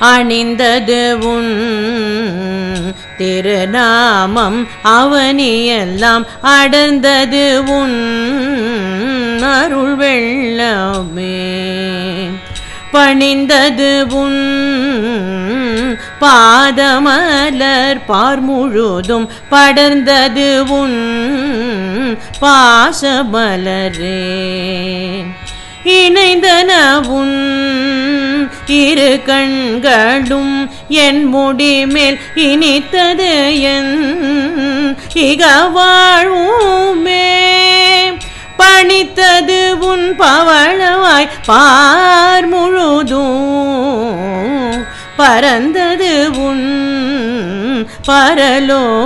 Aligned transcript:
அணிந்தது 0.00 1.18
உன் 1.18 1.52
திருநாமம். 3.16 4.68
அவனியெல்லாம் 4.84 6.26
அடர்ந்தது 6.42 7.64
உன் 7.64 7.98
அருள் 9.42 9.96
வெள்ளமே 9.96 11.36
பணிந்தது 12.92 14.06
உன் 14.10 14.40
பாதமலர் 16.20 18.00
பார் 18.06 18.40
முழுதும் 18.40 19.30
படர்ந்தது 19.50 20.68
உன் 20.68 20.98
பாசமலரே. 22.40 24.20
இணைந்தனவும் 25.88 27.36
இரு 28.66 29.20
கண்களும் 29.26 30.70
என் 30.88 31.34
முடிமேல் 31.34 32.18
இனித்தது 32.34 33.60
என் 33.60 33.94
இக 35.14 35.44
வாழ்வுமே. 35.76 37.26
பணித்தது 38.58 39.78
உன் 39.78 40.14
பவளவாய் 40.18 41.28
பார் 41.46 42.46
முழுதும் 42.46 43.26
பறந்தது 45.16 46.30
உன் 46.36 46.66
பரலோகமே. 48.06 48.96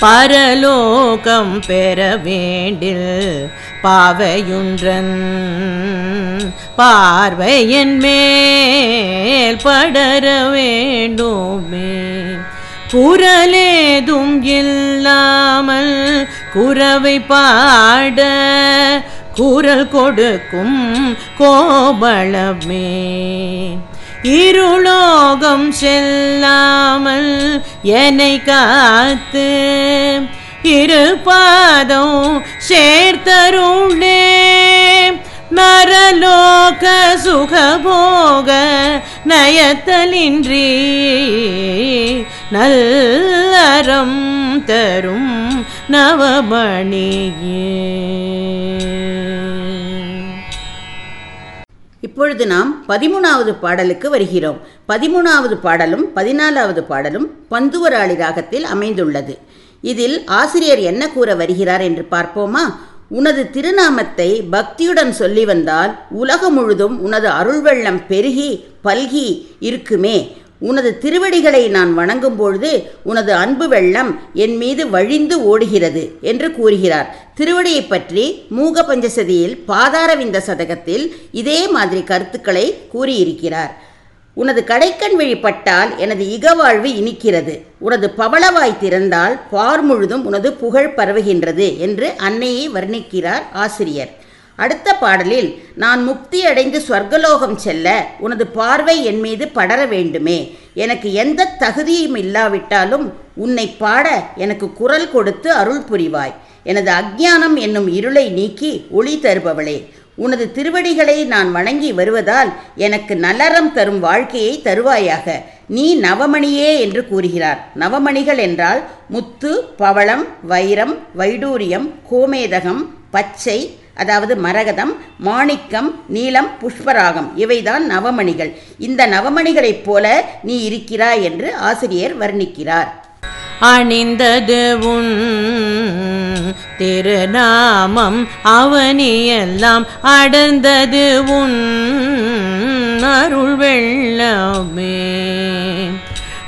பரலோகம் 0.00 1.60
பெற 1.66 2.16
வேண்டில் 2.16 3.50
பாவையுன்றன். 3.82 5.16
பார்வையன் 6.76 7.98
மேல் 7.98 9.56
படர 9.62 10.44
வேண்டுமே. 10.50 11.92
குரலேதும் 12.92 14.42
இல்லாமல் 14.42 16.28
குரவை 16.52 17.20
பாட 17.20 18.20
குரல் 19.34 19.88
கொடுக்கும் 19.88 21.16
கோபளமே 21.38 22.88
இருளோகம் 24.22 25.72
செல்லாமல் 25.72 27.62
என்னை 27.82 28.42
காத்து 28.42 29.46
இரு 30.62 31.18
பாதம் 31.24 32.42
சேர்த்தருளே 32.68 34.18
நரலோக 35.50 36.84
சுகபோக 37.24 38.48
நயத்தலின்றி 39.28 40.68
நல்லறம் 42.52 44.20
தரும் 44.64 45.64
நவமணியே. 45.88 47.66
இப்பொழுது 52.00 52.46
நாம் 52.46 52.84
பதிமூணாவது 52.88 53.52
பாடலுக்கு 53.60 54.10
வருகிறோம். 54.10 54.60
பதிமூணாவது 54.88 55.54
பாடலும் 55.54 56.06
பதினாலாவது 56.16 56.80
பாடலும் 56.80 57.30
பந்துவராளி 57.50 58.16
ராகத்தில் 58.16 58.64
அமைந்துள்ளது. 58.64 59.38
இதில் 59.80 60.24
ஆசிரியர் 60.24 60.78
என்ன 60.78 61.08
கூற 61.08 61.34
வருகிறார் 61.34 61.80
என்று 61.80 62.06
பார்ப்போமா? 62.10 62.74
உனது 63.08 63.50
திருநாமத்தை 63.50 64.42
பக்தியுடன் 64.52 65.10
சொல்லி 65.10 65.44
வந்தால் 65.44 65.98
உலகம் 66.10 66.54
முழுதும் 66.54 67.00
உனது 67.00 67.28
அருள் 67.28 67.60
வெள்ளம் 67.60 68.06
பெருகி 68.06 68.64
பல்கி 68.84 69.46
இருக்குமே. 69.60 70.38
உனது 70.58 70.98
திருவடிகளை 70.98 71.68
நான் 71.68 71.94
வணங்கும் 71.94 72.36
பொழுது 72.36 72.90
உனது 73.02 73.32
அன்பு 73.32 73.68
வெள்ளம் 73.68 74.20
என் 74.34 74.56
மீது 74.56 74.90
வழிந்து 74.90 75.44
ஓடுகிறது 75.44 76.18
என்று 76.20 76.50
கூறுகிறார். 76.50 77.32
திருவடியை 77.36 77.88
பற்றி 77.88 78.42
மூக 78.48 78.82
பஞ்சசதியில் 78.82 79.58
பாதாரவிந்த 79.68 80.40
சதகத்தில் 80.46 81.14
இதே 81.30 81.68
மாதிரி 81.68 82.02
கருத்துக்களை 82.02 82.74
கூறியிருக்கிறார். 82.88 83.88
உனது 84.34 84.64
கடைக்கண் 84.66 85.14
வழிபட்டால் 85.16 85.96
எனது 85.96 86.24
இகவாழ்வு 86.24 86.90
இனிக்கிறது. 87.00 87.54
உனது 87.78 88.10
பவளவாய் 88.18 88.80
திறந்தால் 88.80 89.40
பார் 89.50 89.82
முழுதும் 89.82 90.24
உனது 90.26 90.52
புகழ் 90.52 90.92
பரவுகின்றது 90.96 91.78
என்று 91.78 92.12
அன்னையை 92.16 92.70
வர்ணிக்கிறார் 92.70 93.42
ஆசிரியர். 93.52 94.12
அடுத்த 94.56 94.94
பாடலில் 94.94 95.62
நான் 95.74 96.04
முக்தி 96.04 96.44
அடைந்து 96.44 96.82
ஸ்வர்கலோகம் 96.88 97.54
செல்ல 97.54 98.06
உனது 98.18 98.46
பார்வை 98.46 99.04
என் 99.04 99.20
மீது 99.20 99.48
படர 99.48 99.86
வேண்டுமே. 99.86 100.58
எனக்கு 100.74 101.12
எந்த 101.12 101.48
தகுதியும் 101.58 102.16
இல்லாவிட்டாலும் 102.16 103.12
உன்னை 103.34 103.66
பாட 103.66 104.24
எனக்கு 104.36 104.72
குரல் 104.72 105.10
கொடுத்து 105.10 105.52
அருள் 105.52 105.84
புரிவாய். 105.90 106.34
எனது 106.64 106.92
அக்ஞானம் 106.92 107.56
என்னும் 107.56 107.88
இருளை 107.92 108.28
நீக்கி 108.28 108.86
ஒளி 108.90 109.18
தருபவளே. 109.22 109.78
உனது 110.24 110.44
திருவடிகளை 110.56 111.16
நான் 111.24 111.50
வணங்கி 111.52 111.90
வருவதால் 111.98 112.50
எனக்கு 112.76 113.14
நலரம் 113.16 113.72
தரும் 113.72 114.00
வாழ்க்கையை 114.00 114.54
தருவாயாக. 114.64 115.26
நீ 115.66 115.86
நவமணியே 116.00 116.70
என்று 116.84 117.02
கூறுகிறார். 117.08 117.60
நவமணிகள் 117.78 118.40
என்றால் 118.46 118.80
முத்து 119.08 119.52
பவளம் 119.82 120.24
வைரம் 120.52 120.94
வைடூரியம் 121.18 121.86
கோமேதகம் 122.10 122.82
பச்சை 123.10 123.58
அதாவது 123.94 124.34
மரகதம் 124.36 124.92
மாணிக்கம் 125.18 125.90
நீலம் 126.08 126.50
புஷ்பராகம். 126.60 127.28
இவைதான் 127.36 127.84
நவமணிகள். 127.90 128.52
இந்த 128.78 129.06
நவமணிகளைப் 129.06 129.84
போல 129.84 130.06
நீ 130.42 130.56
இருக்கிறாய் 130.68 131.22
என்று 131.24 131.48
ஆசிரியர் 131.68 132.18
வர்ணிக்கிறார். 132.18 132.90
அணிந்தது 133.60 134.78
உன் 134.78 136.54
திருநாமம். 136.78 138.28
அவனியெல்லாம் 138.44 139.86
அடர்ந்தது 140.02 141.24
உன் 141.26 143.02
அருள் 143.02 143.56
வெள்ளமே. 143.56 145.18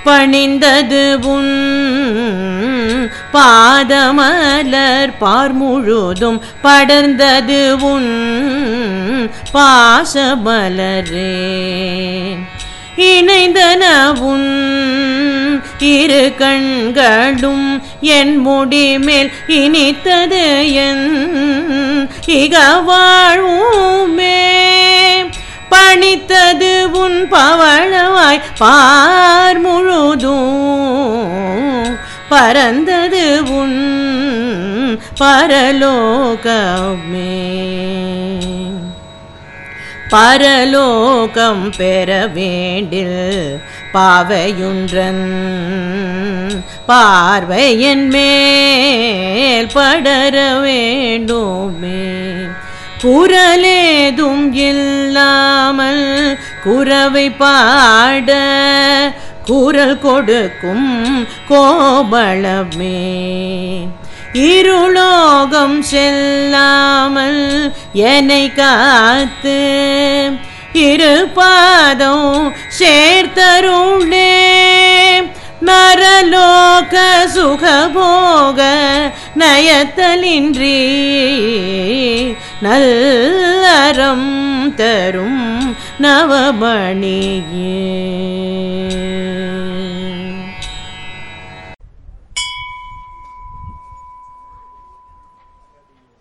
பணிந்தது 0.05 1.19
உன் 1.23 1.50
பாதமலர் 3.33 5.15
பார் 5.19 5.53
முழுதும் 5.53 6.43
படர்ந்தது 6.65 7.81
உன் 7.81 9.31
பாசமலரே. 9.55 11.37
இணைந்தன 12.97 14.12
உன் 14.21 14.81
இரு 15.82 16.32
கண்களும் 16.38 17.82
என் 18.00 18.34
முடிமேல் 18.47 19.31
இனித்தது 19.47 20.44
என் 20.75 21.06
இக 22.26 22.56
வாழ்வுமே 22.88 24.41
பணித்தது 25.70 26.72
உன் 27.03 27.28
பவளவாய் 27.31 28.43
பார் 28.59 29.60
முழுதும் 29.60 30.50
பறந்தது 32.28 33.25
உன் 33.50 33.78
பரலோகமே. 35.20 35.91
பரலோகம் 40.12 41.73
பெற 41.77 42.27
வேண்டில் 42.27 43.61
பாவையுன்றன். 43.95 45.25
பார்வையன் 46.87 48.09
மேல் 48.09 49.69
படர 49.73 50.37
வேண்டுமே. 50.61 52.05
குரலேதும் 53.03 54.53
இல்லாமல் 54.53 56.38
குரவை 56.64 57.31
பாட 57.31 58.31
குரல் 59.44 59.99
கொடுக்கும் 59.99 61.26
கோபளமே 61.49 63.00
இருளோகம் 64.32 65.82
செல்லாமல் 65.82 67.73
என்னை 67.93 68.52
காத்து 68.52 69.61
இரு 70.73 71.29
பாதம் 71.34 72.55
சேர்த்தருளே. 72.79 74.31
நரலோக 75.67 76.94
சுகபோக 77.34 78.61
நயத்தலின்றி 79.38 80.78
நல்லறம் 82.62 84.31
தரும் 84.75 85.76
நவமணியே. 86.00 87.31